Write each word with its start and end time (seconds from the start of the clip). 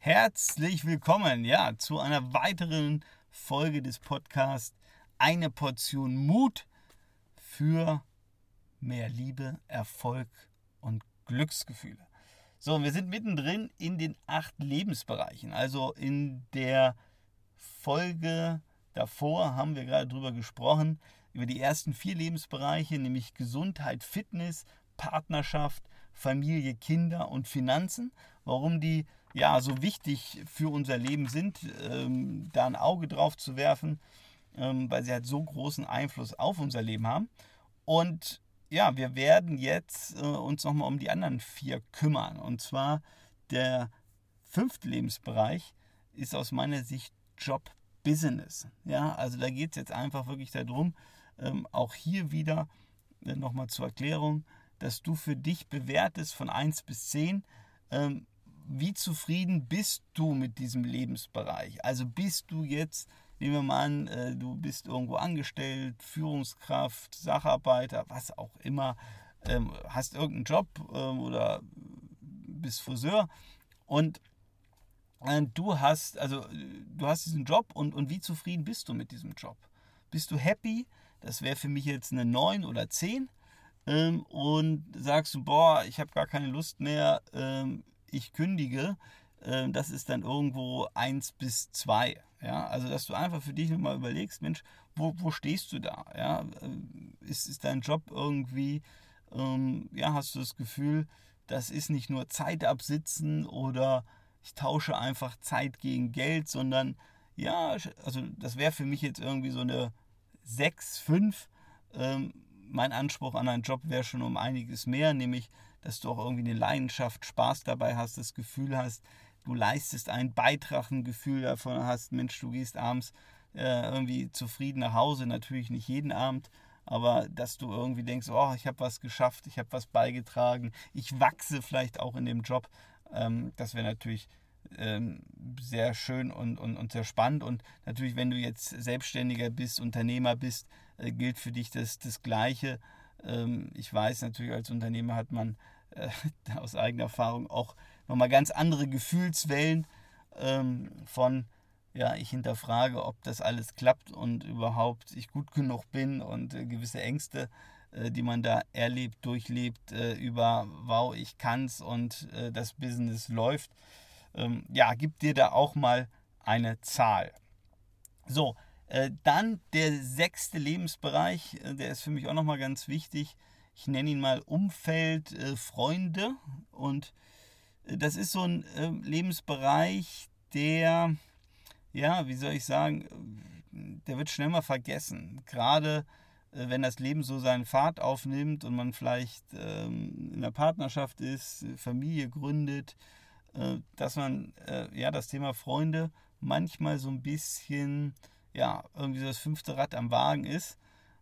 Herzlich 0.00 0.84
willkommen, 0.84 1.44
ja, 1.44 1.76
zu 1.76 1.98
einer 1.98 2.32
weiteren 2.32 3.04
Folge 3.30 3.82
des 3.82 3.98
Podcasts 3.98 4.72
Eine 5.18 5.50
Portion 5.50 6.14
Mut 6.14 6.68
für 7.34 8.04
mehr 8.78 9.08
Liebe, 9.08 9.58
Erfolg 9.66 10.28
und 10.80 11.02
Glücksgefühle. 11.26 12.06
So, 12.60 12.80
wir 12.80 12.92
sind 12.92 13.08
mittendrin 13.08 13.72
in 13.76 13.98
den 13.98 14.16
acht 14.28 14.54
Lebensbereichen. 14.58 15.52
Also 15.52 15.92
in 15.94 16.46
der 16.54 16.94
Folge 17.56 18.62
davor 18.92 19.56
haben 19.56 19.74
wir 19.74 19.84
gerade 19.84 20.06
drüber 20.06 20.30
gesprochen, 20.30 21.00
über 21.32 21.44
die 21.44 21.60
ersten 21.60 21.92
vier 21.92 22.14
Lebensbereiche, 22.14 23.00
nämlich 23.00 23.34
Gesundheit, 23.34 24.04
Fitness, 24.04 24.64
Partnerschaft, 24.96 25.82
Familie, 26.12 26.76
Kinder 26.76 27.32
und 27.32 27.48
Finanzen. 27.48 28.12
Warum 28.44 28.80
die 28.80 29.04
ja 29.34 29.60
so 29.60 29.82
wichtig 29.82 30.42
für 30.46 30.70
unser 30.70 30.98
Leben 30.98 31.28
sind, 31.28 31.60
ähm, 31.88 32.48
da 32.52 32.66
ein 32.66 32.76
Auge 32.76 33.08
drauf 33.08 33.36
zu 33.36 33.56
werfen, 33.56 34.00
ähm, 34.56 34.90
weil 34.90 35.04
sie 35.04 35.12
halt 35.12 35.26
so 35.26 35.42
großen 35.42 35.84
Einfluss 35.84 36.34
auf 36.34 36.58
unser 36.58 36.82
Leben 36.82 37.06
haben. 37.06 37.28
Und 37.84 38.40
ja, 38.70 38.96
wir 38.96 39.14
werden 39.14 39.58
jetzt 39.58 40.16
äh, 40.16 40.24
uns 40.24 40.64
nochmal 40.64 40.88
um 40.88 40.98
die 40.98 41.10
anderen 41.10 41.40
vier 41.40 41.80
kümmern. 41.92 42.38
Und 42.38 42.60
zwar 42.60 43.02
der 43.50 43.90
fünfte 44.44 44.88
Lebensbereich 44.88 45.74
ist 46.12 46.34
aus 46.34 46.52
meiner 46.52 46.82
Sicht 46.84 47.12
Job 47.38 47.70
Business. 48.02 48.66
Ja, 48.84 49.14
also 49.14 49.38
da 49.38 49.50
geht 49.50 49.70
es 49.70 49.76
jetzt 49.76 49.92
einfach 49.92 50.26
wirklich 50.26 50.50
darum, 50.50 50.94
ähm, 51.38 51.66
auch 51.72 51.94
hier 51.94 52.30
wieder 52.30 52.68
äh, 53.24 53.34
nochmal 53.34 53.68
zur 53.68 53.86
Erklärung, 53.86 54.44
dass 54.78 55.02
du 55.02 55.14
für 55.14 55.36
dich 55.36 55.68
bewertest 55.68 56.34
von 56.34 56.48
1 56.48 56.82
bis 56.82 57.08
10, 57.10 57.44
ähm, 57.90 58.26
wie 58.68 58.92
zufrieden 58.92 59.66
bist 59.66 60.02
du 60.14 60.34
mit 60.34 60.58
diesem 60.58 60.84
Lebensbereich? 60.84 61.84
Also 61.84 62.04
bist 62.06 62.50
du 62.50 62.64
jetzt, 62.64 63.08
nehmen 63.38 63.54
wir 63.54 63.62
mal 63.62 63.84
an, 63.84 64.06
äh, 64.08 64.36
du 64.36 64.54
bist 64.54 64.86
irgendwo 64.86 65.16
angestellt, 65.16 66.02
Führungskraft, 66.02 67.14
Sacharbeiter, 67.14 68.04
was 68.08 68.36
auch 68.36 68.54
immer, 68.60 68.96
ähm, 69.46 69.72
hast 69.88 70.14
irgendeinen 70.14 70.44
Job 70.44 70.66
ähm, 70.92 71.20
oder 71.20 71.60
bist 72.20 72.82
Friseur 72.82 73.28
und 73.86 74.20
äh, 75.20 75.42
du 75.54 75.80
hast, 75.80 76.18
also 76.18 76.44
du 76.50 77.06
hast 77.06 77.24
diesen 77.24 77.44
Job 77.44 77.70
und, 77.72 77.94
und 77.94 78.10
wie 78.10 78.20
zufrieden 78.20 78.64
bist 78.64 78.88
du 78.88 78.94
mit 78.94 79.10
diesem 79.12 79.32
Job? 79.32 79.56
Bist 80.10 80.30
du 80.30 80.36
happy? 80.36 80.86
Das 81.20 81.40
wäre 81.40 81.56
für 81.56 81.68
mich 81.68 81.86
jetzt 81.86 82.12
eine 82.12 82.24
9 82.24 82.64
oder 82.64 82.88
10. 82.88 83.28
Ähm, 83.86 84.22
und 84.24 84.84
sagst 84.94 85.34
du, 85.34 85.42
boah, 85.42 85.84
ich 85.86 85.98
habe 85.98 86.12
gar 86.12 86.26
keine 86.26 86.48
Lust 86.48 86.80
mehr, 86.80 87.22
ich 88.10 88.32
kündige, 88.32 88.96
äh, 89.42 89.68
das 89.70 89.90
ist 89.90 90.08
dann 90.08 90.22
irgendwo 90.22 90.88
1 90.94 91.32
bis 91.32 91.70
2. 91.72 92.20
Ja? 92.42 92.66
Also, 92.68 92.88
dass 92.88 93.06
du 93.06 93.14
einfach 93.14 93.42
für 93.42 93.54
dich 93.54 93.70
nochmal 93.70 93.96
überlegst, 93.96 94.42
Mensch, 94.42 94.62
wo, 94.94 95.14
wo 95.18 95.30
stehst 95.30 95.72
du 95.72 95.78
da? 95.78 96.04
Ja? 96.16 96.40
Äh, 96.40 97.28
ist, 97.28 97.46
ist 97.46 97.64
dein 97.64 97.80
Job 97.80 98.02
irgendwie, 98.10 98.82
ähm, 99.32 99.88
ja, 99.92 100.12
hast 100.12 100.34
du 100.34 100.40
das 100.40 100.56
Gefühl, 100.56 101.06
das 101.46 101.70
ist 101.70 101.90
nicht 101.90 102.10
nur 102.10 102.28
Zeit 102.28 102.64
absitzen 102.64 103.46
oder 103.46 104.04
ich 104.42 104.54
tausche 104.54 104.96
einfach 104.96 105.36
Zeit 105.40 105.78
gegen 105.78 106.12
Geld, 106.12 106.48
sondern 106.48 106.96
ja, 107.36 107.76
also 108.04 108.22
das 108.38 108.56
wäre 108.56 108.72
für 108.72 108.84
mich 108.84 109.02
jetzt 109.02 109.20
irgendwie 109.20 109.50
so 109.50 109.60
eine 109.60 109.92
6, 110.44 110.98
5. 110.98 111.48
Ähm, 111.94 112.34
mein 112.68 112.92
Anspruch 112.92 113.34
an 113.34 113.48
einen 113.48 113.62
Job 113.62 113.80
wäre 113.84 114.04
schon 114.04 114.22
um 114.22 114.36
einiges 114.36 114.86
mehr, 114.86 115.14
nämlich 115.14 115.48
dass 115.80 116.00
du 116.00 116.10
auch 116.10 116.18
irgendwie 116.18 116.48
eine 116.48 116.58
Leidenschaft, 116.58 117.24
Spaß 117.24 117.64
dabei 117.64 117.96
hast, 117.96 118.18
das 118.18 118.34
Gefühl 118.34 118.76
hast, 118.76 119.02
du 119.44 119.54
leistest 119.54 120.08
einen 120.08 120.34
Beitrag, 120.34 120.90
ein 120.90 121.04
Gefühl 121.04 121.42
davon 121.42 121.82
hast, 121.84 122.12
Mensch, 122.12 122.38
du 122.40 122.50
gehst 122.50 122.76
abends 122.76 123.12
äh, 123.54 123.90
irgendwie 123.90 124.30
zufrieden 124.30 124.80
nach 124.80 124.94
Hause, 124.94 125.26
natürlich 125.26 125.70
nicht 125.70 125.88
jeden 125.88 126.12
Abend, 126.12 126.50
aber 126.84 127.28
dass 127.30 127.58
du 127.58 127.70
irgendwie 127.70 128.02
denkst, 128.02 128.28
oh, 128.28 128.52
ich 128.54 128.66
habe 128.66 128.80
was 128.80 129.00
geschafft, 129.00 129.46
ich 129.46 129.58
habe 129.58 129.72
was 129.72 129.86
beigetragen, 129.86 130.72
ich 130.92 131.18
wachse 131.18 131.62
vielleicht 131.62 132.00
auch 132.00 132.16
in 132.16 132.26
dem 132.26 132.42
Job, 132.42 132.68
ähm, 133.12 133.52
das 133.56 133.74
wäre 133.74 133.86
natürlich 133.86 134.28
ähm, 134.76 135.22
sehr 135.60 135.94
schön 135.94 136.30
und, 136.30 136.58
und, 136.58 136.76
und 136.76 136.92
sehr 136.92 137.04
spannend. 137.04 137.42
Und 137.42 137.62
natürlich, 137.86 138.16
wenn 138.16 138.30
du 138.30 138.36
jetzt 138.36 138.68
Selbstständiger 138.68 139.50
bist, 139.50 139.80
Unternehmer 139.80 140.36
bist, 140.36 140.66
äh, 140.98 141.10
gilt 141.12 141.38
für 141.38 141.52
dich 141.52 141.70
das, 141.70 141.98
das 141.98 142.22
Gleiche. 142.22 142.78
Ähm, 143.24 143.70
ich 143.74 143.92
weiß 143.92 144.22
natürlich, 144.22 144.52
als 144.52 144.70
Unternehmer 144.70 145.14
hat 145.14 145.32
man 145.32 145.56
äh, 145.90 146.08
aus 146.56 146.74
eigener 146.74 147.04
Erfahrung 147.04 147.48
auch 147.48 147.74
nochmal 148.06 148.28
ganz 148.28 148.50
andere 148.50 148.86
Gefühlswellen 148.86 149.86
ähm, 150.36 150.90
von, 151.04 151.46
ja, 151.94 152.14
ich 152.14 152.30
hinterfrage, 152.30 153.04
ob 153.04 153.22
das 153.22 153.40
alles 153.40 153.74
klappt 153.74 154.12
und 154.12 154.44
überhaupt 154.44 155.12
ich 155.12 155.28
gut 155.28 155.52
genug 155.52 155.90
bin 155.90 156.20
und 156.20 156.54
äh, 156.54 156.64
gewisse 156.64 157.00
Ängste, 157.02 157.48
äh, 157.90 158.10
die 158.10 158.22
man 158.22 158.42
da 158.42 158.62
erlebt, 158.72 159.24
durchlebt, 159.24 159.92
äh, 159.92 160.14
über, 160.14 160.66
wow, 160.84 161.14
ich 161.14 161.38
kann's 161.38 161.80
und 161.80 162.28
äh, 162.32 162.52
das 162.52 162.72
Business 162.72 163.28
läuft. 163.28 163.70
Ähm, 164.34 164.64
ja, 164.72 164.94
gib 164.94 165.18
dir 165.18 165.34
da 165.34 165.52
auch 165.52 165.74
mal 165.74 166.08
eine 166.40 166.80
Zahl. 166.80 167.32
So, 168.26 168.54
dann 169.22 169.60
der 169.72 170.02
sechste 170.02 170.58
Lebensbereich, 170.58 171.54
äh, 171.62 171.74
der 171.74 171.90
ist 171.90 172.00
für 172.00 172.10
mich 172.10 172.26
auch 172.26 172.34
nochmal 172.34 172.58
ganz 172.58 172.88
wichtig. 172.88 173.36
Ich 173.74 173.86
nenne 173.86 174.10
ihn 174.10 174.20
mal 174.20 174.40
Umfeld, 174.40 175.32
äh, 175.32 175.56
Freunde. 175.56 176.34
Und 176.72 177.12
das 177.84 178.16
ist 178.16 178.32
so 178.32 178.42
ein 178.42 178.64
ähm, 178.76 179.02
Lebensbereich, 179.02 180.28
der, 180.54 181.14
ja, 181.92 182.26
wie 182.26 182.34
soll 182.34 182.52
ich 182.52 182.64
sagen, 182.64 183.52
der 184.06 184.16
wird 184.16 184.30
schnell 184.30 184.48
mal 184.48 184.62
vergessen. 184.62 185.42
Gerade 185.46 186.06
wenn 186.50 186.80
das 186.80 186.98
Leben 186.98 187.22
so 187.22 187.38
seinen 187.38 187.66
Pfad 187.66 188.00
aufnimmt 188.00 188.64
und 188.64 188.74
man 188.74 188.94
vielleicht 188.94 189.44
ähm, 189.52 190.30
in 190.32 190.38
einer 190.38 190.50
Partnerschaft 190.50 191.20
ist, 191.20 191.66
Familie 191.76 192.30
gründet, 192.30 192.96
dass 193.96 194.16
man 194.16 194.52
ja 194.94 195.10
das 195.10 195.26
Thema 195.26 195.52
Freunde 195.52 196.10
manchmal 196.40 196.98
so 196.98 197.08
ein 197.08 197.22
bisschen 197.22 198.14
ja, 198.58 198.82
irgendwie 198.96 199.22
das 199.22 199.38
fünfte 199.38 199.76
Rad 199.76 199.94
am 199.94 200.10
Wagen 200.10 200.44
ist 200.44 200.78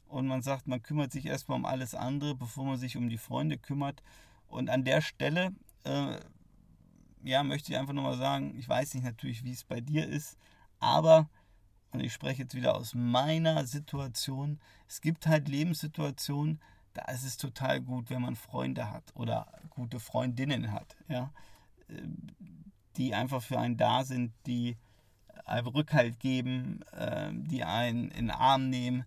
und 0.08 0.26
man 0.26 0.40
sagt, 0.40 0.66
man 0.66 0.82
kümmert 0.82 1.12
sich 1.12 1.26
erstmal 1.26 1.58
um 1.58 1.66
alles 1.66 1.94
andere, 1.94 2.34
bevor 2.34 2.64
man 2.64 2.78
sich 2.78 2.96
um 2.96 3.10
die 3.10 3.18
Freunde 3.18 3.58
kümmert. 3.58 4.02
Und 4.48 4.70
an 4.70 4.84
der 4.84 5.02
Stelle, 5.02 5.52
äh, 5.84 6.18
ja, 7.22 7.42
möchte 7.42 7.70
ich 7.70 7.78
einfach 7.78 7.92
nochmal 7.92 8.16
sagen, 8.16 8.54
ich 8.56 8.66
weiß 8.66 8.94
nicht 8.94 9.04
natürlich, 9.04 9.44
wie 9.44 9.52
es 9.52 9.64
bei 9.64 9.82
dir 9.82 10.08
ist, 10.08 10.38
aber, 10.78 11.28
und 11.90 12.00
ich 12.00 12.14
spreche 12.14 12.42
jetzt 12.42 12.54
wieder 12.54 12.74
aus 12.74 12.94
meiner 12.94 13.66
Situation, 13.66 14.58
es 14.88 15.02
gibt 15.02 15.26
halt 15.26 15.46
Lebenssituationen, 15.46 16.58
da 16.94 17.02
ist 17.12 17.24
es 17.24 17.36
total 17.36 17.82
gut, 17.82 18.08
wenn 18.08 18.22
man 18.22 18.36
Freunde 18.36 18.90
hat 18.90 19.14
oder 19.14 19.46
gute 19.68 20.00
Freundinnen 20.00 20.72
hat, 20.72 20.96
ja, 21.06 21.30
äh, 21.88 22.00
die 22.96 23.14
einfach 23.14 23.42
für 23.42 23.58
einen 23.58 23.76
da 23.76 24.04
sind, 24.04 24.32
die 24.46 24.78
Rückhalt 25.46 26.18
geben, 26.20 26.80
äh, 26.92 27.30
die 27.32 27.64
einen 27.64 28.10
in 28.10 28.26
den 28.26 28.30
Arm 28.30 28.68
nehmen, 28.68 29.04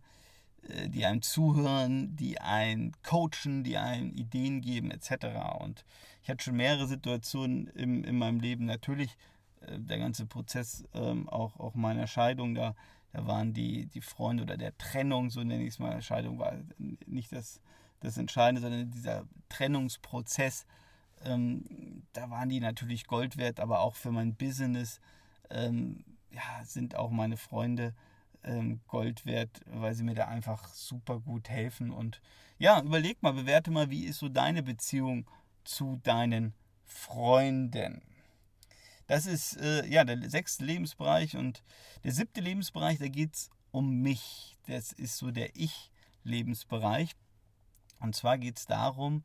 äh, 0.67 0.89
die 0.89 1.05
einem 1.05 1.21
zuhören, 1.21 2.15
die 2.15 2.39
einen 2.39 2.93
coachen, 3.03 3.63
die 3.63 3.77
einem 3.77 4.11
Ideen 4.11 4.61
geben 4.61 4.91
etc. 4.91 5.27
Und 5.59 5.85
ich 6.23 6.29
hatte 6.29 6.43
schon 6.43 6.57
mehrere 6.57 6.87
Situationen 6.87 7.67
im, 7.67 8.03
in 8.03 8.17
meinem 8.17 8.39
Leben. 8.39 8.65
Natürlich 8.65 9.17
äh, 9.61 9.79
der 9.79 9.99
ganze 9.99 10.25
Prozess 10.25 10.85
ähm, 10.93 11.27
auch, 11.29 11.59
auch 11.59 11.75
meiner 11.75 12.07
Scheidung, 12.07 12.55
da, 12.55 12.75
da 13.11 13.27
waren 13.27 13.53
die, 13.53 13.87
die 13.87 14.01
Freunde 14.01 14.43
oder 14.43 14.57
der 14.57 14.77
Trennung, 14.77 15.29
so 15.29 15.43
nenne 15.43 15.63
ich 15.63 15.69
es 15.69 15.79
mal, 15.79 16.01
Scheidung 16.01 16.39
war 16.39 16.53
nicht 17.05 17.31
das, 17.31 17.59
das 17.99 18.17
Entscheidende, 18.17 18.61
sondern 18.61 18.91
dieser 18.91 19.25
Trennungsprozess, 19.49 20.65
ähm, 21.25 22.03
da 22.13 22.29
waren 22.29 22.49
die 22.49 22.59
natürlich 22.59 23.07
Gold 23.07 23.37
wert, 23.37 23.59
aber 23.59 23.79
auch 23.81 23.95
für 23.95 24.11
mein 24.11 24.35
Business 24.35 25.01
ähm, 25.49 26.03
ja, 26.31 26.63
sind 26.65 26.95
auch 26.95 27.11
meine 27.11 27.37
Freunde 27.37 27.93
ähm, 28.43 28.81
Gold 28.87 29.25
wert, 29.25 29.61
weil 29.65 29.93
sie 29.93 30.03
mir 30.03 30.15
da 30.15 30.27
einfach 30.27 30.67
super 30.69 31.19
gut 31.19 31.49
helfen. 31.49 31.91
Und 31.91 32.21
ja, 32.57 32.81
überleg 32.81 33.21
mal, 33.21 33.33
bewerte 33.33 33.71
mal, 33.71 33.89
wie 33.89 34.05
ist 34.05 34.19
so 34.19 34.29
deine 34.29 34.63
Beziehung 34.63 35.25
zu 35.63 35.99
deinen 36.03 36.53
Freunden. 36.85 38.01
Das 39.07 39.25
ist 39.25 39.57
äh, 39.57 39.85
ja 39.87 40.03
der 40.03 40.29
sechste 40.29 40.63
Lebensbereich 40.65 41.35
und 41.35 41.63
der 42.03 42.11
siebte 42.11 42.41
Lebensbereich, 42.41 42.99
da 42.99 43.07
geht 43.07 43.35
es 43.35 43.49
um 43.71 44.01
mich. 44.01 44.55
Das 44.67 44.91
ist 44.91 45.17
so 45.17 45.31
der 45.31 45.55
Ich-Lebensbereich. 45.55 47.15
Und 47.99 48.15
zwar 48.15 48.37
geht 48.37 48.57
es 48.57 48.65
darum, 48.65 49.23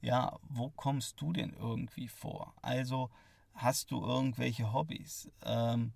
ja, 0.00 0.38
wo 0.48 0.70
kommst 0.70 1.20
du 1.20 1.32
denn 1.32 1.52
irgendwie 1.52 2.08
vor? 2.08 2.54
Also 2.62 3.10
hast 3.54 3.90
du 3.90 4.04
irgendwelche 4.04 4.72
Hobbys? 4.72 5.30
Ähm, 5.44 5.92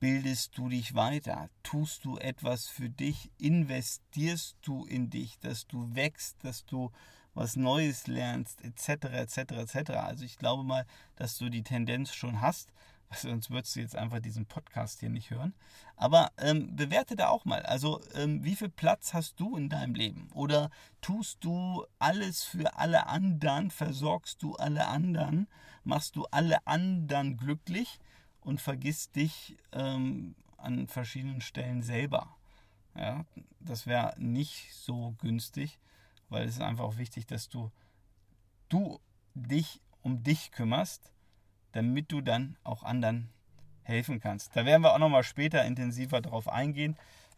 bildest 0.00 0.56
du 0.56 0.68
dich 0.68 0.94
weiter? 0.94 1.50
Tust 1.62 2.04
du 2.04 2.18
etwas 2.18 2.66
für 2.66 2.88
dich? 2.88 3.30
Investierst 3.38 4.56
du 4.62 4.84
in 4.84 5.10
dich, 5.10 5.38
dass 5.40 5.66
du 5.66 5.94
wächst, 5.94 6.42
dass 6.44 6.64
du 6.66 6.90
was 7.34 7.56
Neues 7.56 8.06
lernst, 8.06 8.64
etc., 8.64 9.04
etc., 9.12 9.38
etc. 9.52 9.90
Also 9.92 10.24
ich 10.24 10.38
glaube 10.38 10.64
mal, 10.64 10.86
dass 11.16 11.38
du 11.38 11.48
die 11.48 11.62
Tendenz 11.62 12.12
schon 12.12 12.40
hast, 12.40 12.72
sonst 13.12 13.50
würdest 13.50 13.76
du 13.76 13.80
jetzt 13.80 13.96
einfach 13.96 14.20
diesen 14.20 14.46
Podcast 14.46 15.00
hier 15.00 15.08
nicht 15.08 15.30
hören. 15.30 15.54
Aber 15.96 16.30
ähm, 16.38 16.76
bewerte 16.76 17.16
da 17.16 17.28
auch 17.28 17.44
mal. 17.44 17.62
Also, 17.62 18.00
ähm, 18.14 18.44
wie 18.44 18.56
viel 18.56 18.68
Platz 18.68 19.14
hast 19.14 19.40
du 19.40 19.56
in 19.56 19.68
deinem 19.68 19.94
Leben? 19.94 20.28
Oder 20.34 20.70
tust 21.00 21.42
du 21.42 21.84
alles 21.98 22.44
für 22.44 22.76
alle 22.76 23.06
anderen? 23.06 23.70
Versorgst 23.70 24.42
du 24.42 24.54
alle 24.56 24.86
anderen? 24.86 25.48
Machst 25.84 26.16
du 26.16 26.26
alle 26.30 26.66
anderen 26.66 27.36
glücklich 27.36 27.98
und 28.40 28.60
vergisst 28.60 29.16
dich 29.16 29.56
ähm, 29.72 30.34
an 30.56 30.88
verschiedenen 30.88 31.40
Stellen 31.40 31.82
selber? 31.82 32.36
Ja, 32.94 33.24
das 33.60 33.86
wäre 33.86 34.14
nicht 34.18 34.74
so 34.74 35.14
günstig, 35.18 35.78
weil 36.28 36.46
es 36.46 36.54
ist 36.56 36.62
einfach 36.62 36.84
auch 36.84 36.96
wichtig, 36.96 37.26
dass 37.26 37.48
du, 37.48 37.70
du 38.68 39.00
dich 39.34 39.80
um 40.02 40.22
dich 40.22 40.50
kümmerst 40.50 41.12
damit 41.72 42.10
du 42.12 42.20
dann 42.20 42.56
auch 42.64 42.82
anderen 42.82 43.30
helfen 43.82 44.20
kannst. 44.20 44.54
Da 44.56 44.64
werden 44.64 44.82
wir 44.82 44.92
auch 44.92 44.98
nochmal 44.98 45.22
später 45.22 45.64
intensiver 45.64 46.20
drauf 46.20 46.48
eingehen. 46.48 46.96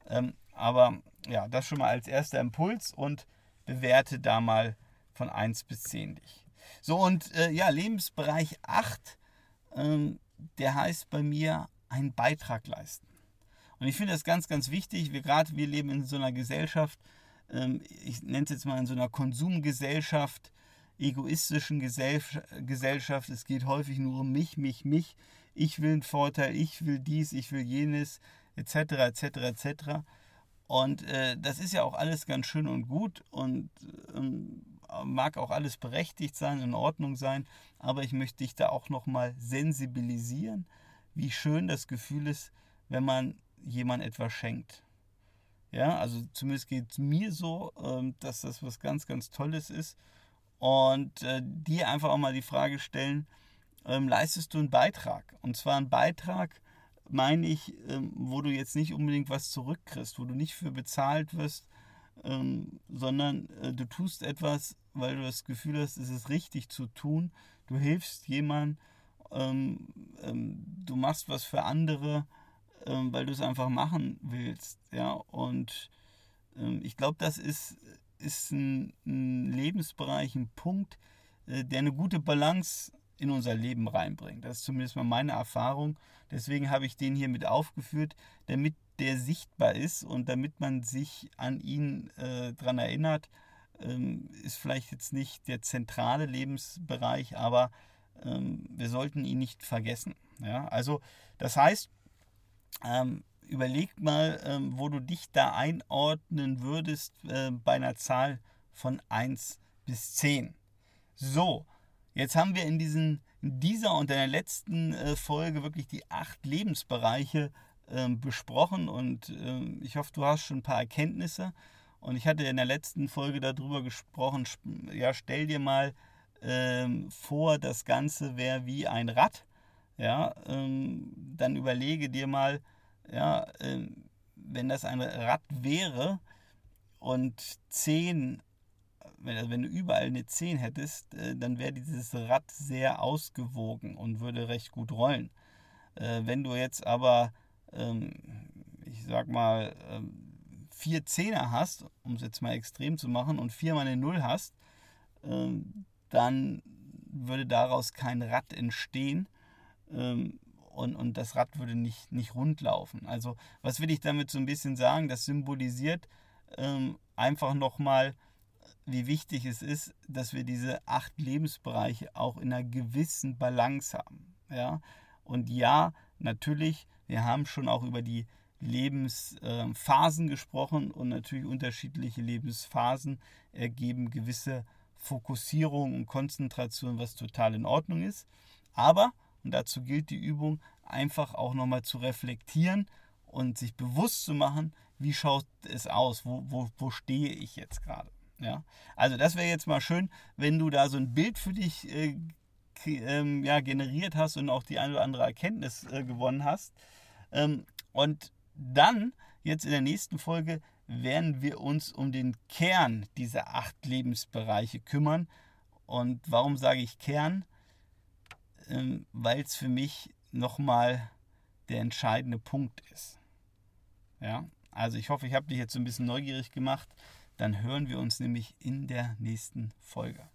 Ähm, 0.09 0.35
aber 0.55 0.99
ja, 1.27 1.49
das 1.49 1.67
schon 1.67 1.79
mal 1.79 1.89
als 1.89 2.09
erster 2.09 2.41
Impuls 2.41 2.93
und 2.95 3.27
bewerte 3.65 4.19
da 4.19 4.41
mal 4.41 4.77
von 5.13 5.29
1 5.29 5.65
bis 5.65 5.83
10 5.85 6.17
dich. 6.17 6.47
So, 6.81 6.97
und 6.99 7.35
äh, 7.35 7.51
ja, 7.51 7.69
Lebensbereich 7.69 8.59
8, 8.63 9.19
ähm, 9.77 10.19
der 10.59 10.75
heißt 10.75 11.11
bei 11.11 11.23
mir 11.23 11.69
einen 11.89 12.13
Beitrag 12.13 12.67
leisten. 12.67 13.07
Und 13.79 13.87
ich 13.87 13.97
finde 13.97 14.13
das 14.13 14.25
ganz, 14.25 14.47
ganz 14.47 14.71
wichtig. 14.71 15.13
Wir 15.13 15.23
gerade, 15.23 15.57
wir 15.57 15.67
leben 15.67 15.91
in 15.91 16.05
so 16.05 16.17
einer 16.17 16.33
Gesellschaft, 16.33 16.99
ähm, 17.51 17.81
ich 18.05 18.23
nenne 18.23 18.45
es 18.45 18.51
jetzt 18.51 18.67
mal 18.67 18.79
in 18.79 18.87
so 18.87 18.93
einer 18.93 19.09
Konsumgesellschaft, 19.09 20.53
egoistischen 20.99 21.81
Gesellschaft. 21.81 23.29
Es 23.31 23.45
geht 23.45 23.65
häufig 23.65 23.99
nur 23.99 24.21
um 24.21 24.31
mich, 24.33 24.57
mich, 24.57 24.85
mich. 24.85 25.17
Ich 25.55 25.81
will 25.81 25.93
einen 25.93 26.03
Vorteil, 26.03 26.55
ich 26.55 26.85
will 26.85 26.99
dies, 26.99 27.33
ich 27.33 27.51
will 27.53 27.63
jenes, 27.63 28.21
etc., 28.57 28.75
etc., 28.93 29.23
etc. 29.23 29.75
Und 30.67 31.03
äh, 31.09 31.37
das 31.39 31.59
ist 31.59 31.73
ja 31.73 31.83
auch 31.83 31.95
alles 31.95 32.27
ganz 32.27 32.47
schön 32.47 32.69
und 32.69 32.87
gut 32.87 33.25
und 33.31 33.71
ähm, 34.15 34.63
mag 35.05 35.37
auch 35.37 35.51
alles 35.51 35.77
berechtigt 35.77 36.37
sein, 36.37 36.61
in 36.61 36.75
Ordnung 36.75 37.17
sein. 37.17 37.47
Aber 37.79 38.03
ich 38.03 38.13
möchte 38.13 38.39
dich 38.39 38.55
da 38.55 38.69
auch 38.69 38.89
nochmal 38.89 39.35
sensibilisieren, 39.39 40.67
wie 41.15 41.31
schön 41.31 41.67
das 41.69 41.87
Gefühl 41.87 42.27
ist, 42.27 42.53
wenn 42.89 43.05
man 43.05 43.35
jemand 43.65 44.03
etwas 44.03 44.33
schenkt. 44.33 44.83
Ja, 45.73 45.99
also 45.99 46.23
zumindest 46.33 46.69
geht 46.69 46.91
es 46.91 46.99
mir 46.99 47.33
so, 47.33 47.73
ähm, 47.83 48.15
dass 48.21 48.41
das 48.41 48.63
was 48.63 48.81
ganz, 48.81 49.07
ganz 49.07 49.31
Tolles 49.31 49.71
ist 49.71 49.97
und 50.59 51.23
äh, 51.23 51.41
dir 51.45 51.89
einfach 51.89 52.11
auch 52.11 52.19
mal 52.19 52.33
die 52.33 52.43
Frage 52.43 52.81
stellen, 52.81 53.27
ähm, 53.85 54.09
leistest 54.09 54.53
du 54.53 54.59
einen 54.59 54.71
Beitrag? 54.71 55.37
Und 55.43 55.57
zwar 55.57 55.77
einen 55.77 55.89
Beitrag, 55.89 56.61
meine 57.09 57.47
ich, 57.47 57.75
ähm, 57.89 58.13
wo 58.15 58.43
du 58.43 58.51
jetzt 58.51 58.75
nicht 58.75 58.93
unbedingt 58.93 59.31
was 59.31 59.51
zurückkriegst, 59.51 60.19
wo 60.19 60.25
du 60.25 60.35
nicht 60.35 60.55
für 60.55 60.73
bezahlt 60.73 61.37
wirst, 61.37 61.67
ähm, 62.25 62.81
sondern 62.89 63.49
äh, 63.63 63.73
du 63.73 63.85
tust 63.87 64.23
etwas, 64.23 64.77
weil 64.95 65.17
du 65.17 65.23
das 65.23 65.45
Gefühl 65.45 65.81
hast, 65.81 65.97
es 65.97 66.11
ist 66.11 66.29
richtig 66.29 66.69
zu 66.69 66.87
tun. 66.89 67.31
Du 67.67 67.77
hilfst 67.79 68.29
jemandem, 68.29 68.79
ähm, 69.31 69.89
ähm, 70.23 70.65
du 70.85 70.97
machst 70.97 71.29
was 71.29 71.45
für 71.45 71.63
andere, 71.63 72.27
ähm, 72.87 73.13
weil 73.13 73.27
du 73.27 73.33
es 73.33 73.41
einfach 73.41 73.69
machen 73.69 74.19
willst. 74.23 74.79
Ja, 74.93 75.13
und 75.13 75.91
ich 76.83 76.97
glaube, 76.97 77.17
das 77.19 77.39
ist 77.39 77.79
ist 78.21 78.53
ein, 78.53 78.93
ein 79.07 79.53
Lebensbereich, 79.53 80.35
ein 80.35 80.51
Punkt, 80.55 80.99
äh, 81.47 81.65
der 81.65 81.81
eine 81.81 81.93
gute 81.93 82.21
Balance 82.21 82.93
in 83.19 83.31
unser 83.31 83.55
Leben 83.55 83.89
reinbringt. 83.89 84.45
Das 84.45 84.59
ist 84.59 84.65
zumindest 84.65 84.97
mal 84.97 85.05
meine 85.05 85.33
Erfahrung. 85.33 85.99
Deswegen 86.31 86.71
habe 86.71 86.87
ich 86.87 86.97
den 86.97 87.17
hier 87.17 87.29
mit 87.29 87.45
aufgeführt, 87.45 88.15
damit 88.47 88.75
der 89.01 89.19
sichtbar 89.19 89.75
ist 89.75 90.05
und 90.05 90.29
damit 90.29 90.61
man 90.61 90.83
sich 90.83 91.31
an 91.37 91.61
ihn 91.61 92.11
äh, 92.17 92.53
dran 92.53 92.79
erinnert. 92.79 93.29
Ähm, 93.81 94.29
ist 94.45 94.57
vielleicht 94.57 94.93
jetzt 94.93 95.13
nicht 95.13 95.49
der 95.49 95.63
zentrale 95.63 96.27
Lebensbereich, 96.27 97.39
aber 97.39 97.71
ähm, 98.23 98.67
wir 98.71 98.91
sollten 98.91 99.25
ihn 99.25 99.39
nicht 99.39 99.65
vergessen. 99.65 100.15
Ja? 100.39 100.69
Also 100.69 101.01
das 101.39 101.57
heißt, 101.57 101.89
ähm, 102.85 103.25
überleg 103.49 103.99
mal, 103.99 104.41
ähm, 104.45 104.79
wo 104.79 104.89
du 104.89 105.01
dich 105.01 105.31
da 105.33 105.55
einordnen 105.55 106.61
würdest 106.61 107.15
äh, 107.25 107.51
bei 107.51 107.73
einer 107.73 107.97
Zahl 107.97 108.39
von 108.73 109.01
1 109.09 109.59
bis 109.87 110.15
10. 110.15 110.55
So, 111.15 111.67
jetzt 112.15 112.37
haben 112.37 112.55
wir 112.55 112.65
in, 112.65 112.79
diesen, 112.79 113.23
in 113.43 113.61
dieser 113.61 113.95
und 113.95 114.11
in 114.11 114.17
der 114.17 114.27
letzten 114.27 114.93
äh, 114.93 115.17
Folge 115.17 115.63
wirklich 115.63 115.87
die 115.87 116.09
acht 116.11 116.45
Lebensbereiche 116.45 117.51
besprochen 118.21 118.89
und 118.89 119.31
ähm, 119.31 119.81
ich 119.83 119.97
hoffe, 119.97 120.13
du 120.13 120.25
hast 120.25 120.45
schon 120.45 120.59
ein 120.59 120.63
paar 120.63 120.79
Erkenntnisse. 120.79 121.53
Und 122.01 122.17
ich 122.17 122.27
hatte 122.27 122.45
in 122.45 122.57
der 122.57 122.65
letzten 122.65 123.09
Folge 123.09 123.41
darüber 123.41 123.83
gesprochen, 123.83 124.47
ja, 124.93 125.13
stell 125.13 125.47
dir 125.47 125.59
mal 125.59 125.93
ähm, 126.43 127.11
vor, 127.11 127.59
das 127.59 127.85
Ganze 127.85 128.37
wäre 128.37 128.65
wie 128.67 128.87
ein 128.87 129.09
Rad. 129.09 129.45
Ja, 129.99 130.35
ähm, 130.47 131.13
dann 131.37 131.57
überlege 131.57 132.09
dir 132.09 132.27
mal, 132.27 132.61
ja, 133.13 133.47
ähm, 133.61 134.09
wenn 134.35 134.69
das 134.69 134.87
ein 134.87 135.03
Rad 135.03 135.43
wäre 135.51 136.21
und 136.99 137.59
10, 137.69 138.43
wenn, 139.19 139.37
also 139.37 139.51
wenn 139.51 139.63
du 139.63 139.69
überall 139.69 140.05
eine 140.05 140.25
10 140.25 140.57
hättest, 140.57 141.15
äh, 141.15 141.37
dann 141.37 141.59
wäre 141.59 141.73
dieses 141.73 142.15
Rad 142.15 142.51
sehr 142.51 143.03
ausgewogen 143.03 143.97
und 143.97 144.21
würde 144.21 144.49
recht 144.49 144.71
gut 144.71 144.91
rollen. 144.91 145.31
Äh, 145.97 146.23
wenn 146.25 146.45
du 146.45 146.55
jetzt 146.55 146.87
aber, 146.87 147.25
ähm, 147.27 147.33
ich 147.73 149.05
sag 149.05 149.29
mal, 149.29 149.75
ähm, 149.89 150.37
vier 150.71 151.05
Zehner 151.05 151.51
hast, 151.51 151.85
um 152.03 152.15
es 152.15 152.23
jetzt 152.23 152.43
mal 152.43 152.53
extrem 152.53 152.99
zu 152.99 153.09
machen, 153.09 153.39
und 153.39 153.53
viermal 153.53 153.87
eine 153.87 153.97
Null 153.97 154.23
hast, 154.23 154.55
dann 156.09 156.63
würde 157.13 157.47
daraus 157.47 157.93
kein 157.93 158.23
Rad 158.23 158.53
entstehen 158.53 159.29
und, 159.87 160.97
und 160.97 161.17
das 161.17 161.37
Rad 161.37 161.59
würde 161.59 161.75
nicht, 161.75 162.11
nicht 162.11 162.35
rund 162.35 162.61
laufen. 162.63 163.07
Also 163.07 163.37
was 163.61 163.81
will 163.81 163.91
ich 163.91 164.01
damit 164.01 164.31
so 164.31 164.39
ein 164.39 164.47
bisschen 164.47 164.77
sagen? 164.77 165.09
Das 165.09 165.25
symbolisiert 165.27 166.09
ähm, 166.57 166.99
einfach 167.17 167.53
nochmal, 167.55 168.15
wie 168.87 169.07
wichtig 169.07 169.45
es 169.45 169.63
ist, 169.63 169.95
dass 170.09 170.33
wir 170.33 170.45
diese 170.45 170.81
acht 170.87 171.13
Lebensbereiche 171.21 172.15
auch 172.15 172.39
in 172.39 172.53
einer 172.53 172.65
gewissen 172.65 173.37
Balance 173.37 173.99
haben. 173.99 174.35
Ja? 174.49 174.81
Und 175.23 175.51
ja, 175.51 175.93
natürlich, 176.19 176.87
wir 177.11 177.25
haben 177.25 177.45
schon 177.45 177.69
auch 177.69 177.83
über 177.83 178.03
die 178.03 178.27
Lebensphasen 178.61 180.29
gesprochen 180.29 180.91
und 180.91 181.09
natürlich 181.09 181.45
unterschiedliche 181.45 182.21
Lebensphasen 182.21 183.19
ergeben 183.53 184.11
gewisse 184.11 184.65
Fokussierung 184.97 185.95
und 185.95 186.07
Konzentration, 186.07 186.99
was 186.99 187.15
total 187.15 187.55
in 187.55 187.65
Ordnung 187.65 188.03
ist. 188.03 188.27
Aber 188.75 189.13
und 189.45 189.53
dazu 189.53 189.83
gilt 189.83 190.11
die 190.11 190.19
Übung, 190.19 190.61
einfach 190.85 191.35
auch 191.35 191.55
nochmal 191.55 191.83
zu 191.83 191.99
reflektieren 191.99 192.87
und 193.27 193.59
sich 193.59 193.75
bewusst 193.75 194.25
zu 194.25 194.35
machen, 194.35 194.73
wie 194.99 195.15
schaut 195.15 195.47
es 195.69 195.87
aus, 195.87 196.25
wo, 196.27 196.45
wo, 196.49 196.69
wo 196.77 196.91
stehe 196.91 197.31
ich 197.31 197.57
jetzt 197.57 197.83
gerade. 197.83 198.11
Ja? 198.39 198.65
Also 198.97 199.17
das 199.17 199.37
wäre 199.37 199.49
jetzt 199.49 199.67
mal 199.67 199.81
schön, 199.81 200.11
wenn 200.37 200.59
du 200.59 200.69
da 200.71 200.89
so 200.89 200.97
ein 200.97 201.15
Bild 201.15 201.39
für 201.39 201.53
dich 201.53 201.89
äh, 201.89 202.19
ähm, 202.87 203.45
ja, 203.45 203.61
generiert 203.61 204.15
hast 204.15 204.37
und 204.37 204.51
auch 204.51 204.63
die 204.63 204.79
eine 204.79 204.95
oder 204.95 205.03
andere 205.03 205.23
Erkenntnis 205.23 205.85
äh, 205.85 206.03
gewonnen 206.03 206.45
hast. 206.45 206.75
Ähm, 207.33 207.67
und 207.93 208.33
dann, 208.55 209.13
jetzt 209.43 209.65
in 209.65 209.71
der 209.71 209.81
nächsten 209.81 210.19
Folge, 210.19 210.61
werden 210.87 211.41
wir 211.41 211.61
uns 211.61 211.93
um 211.93 212.11
den 212.11 212.37
Kern 212.49 213.07
dieser 213.17 213.55
acht 213.55 213.87
Lebensbereiche 213.87 214.81
kümmern. 214.81 215.29
Und 215.87 216.21
warum 216.27 216.57
sage 216.57 216.81
ich 216.81 216.99
Kern? 216.99 217.45
Ähm, 218.69 219.07
weil 219.13 219.41
es 219.41 219.55
für 219.55 219.69
mich 219.69 220.11
nochmal 220.33 221.11
der 221.69 221.81
entscheidende 221.81 222.39
Punkt 222.39 222.81
ist. 222.93 223.19
Ja, 224.21 224.45
also 224.71 224.99
ich 224.99 225.11
hoffe, 225.11 225.27
ich 225.27 225.35
habe 225.35 225.47
dich 225.47 225.59
jetzt 225.59 225.73
so 225.73 225.79
ein 225.79 225.85
bisschen 225.85 226.07
neugierig 226.07 226.51
gemacht. 226.51 226.89
Dann 227.37 227.63
hören 227.63 227.89
wir 227.89 227.99
uns 227.99 228.21
nämlich 228.21 228.55
in 228.59 228.87
der 228.87 229.17
nächsten 229.19 229.73
Folge. 229.81 230.29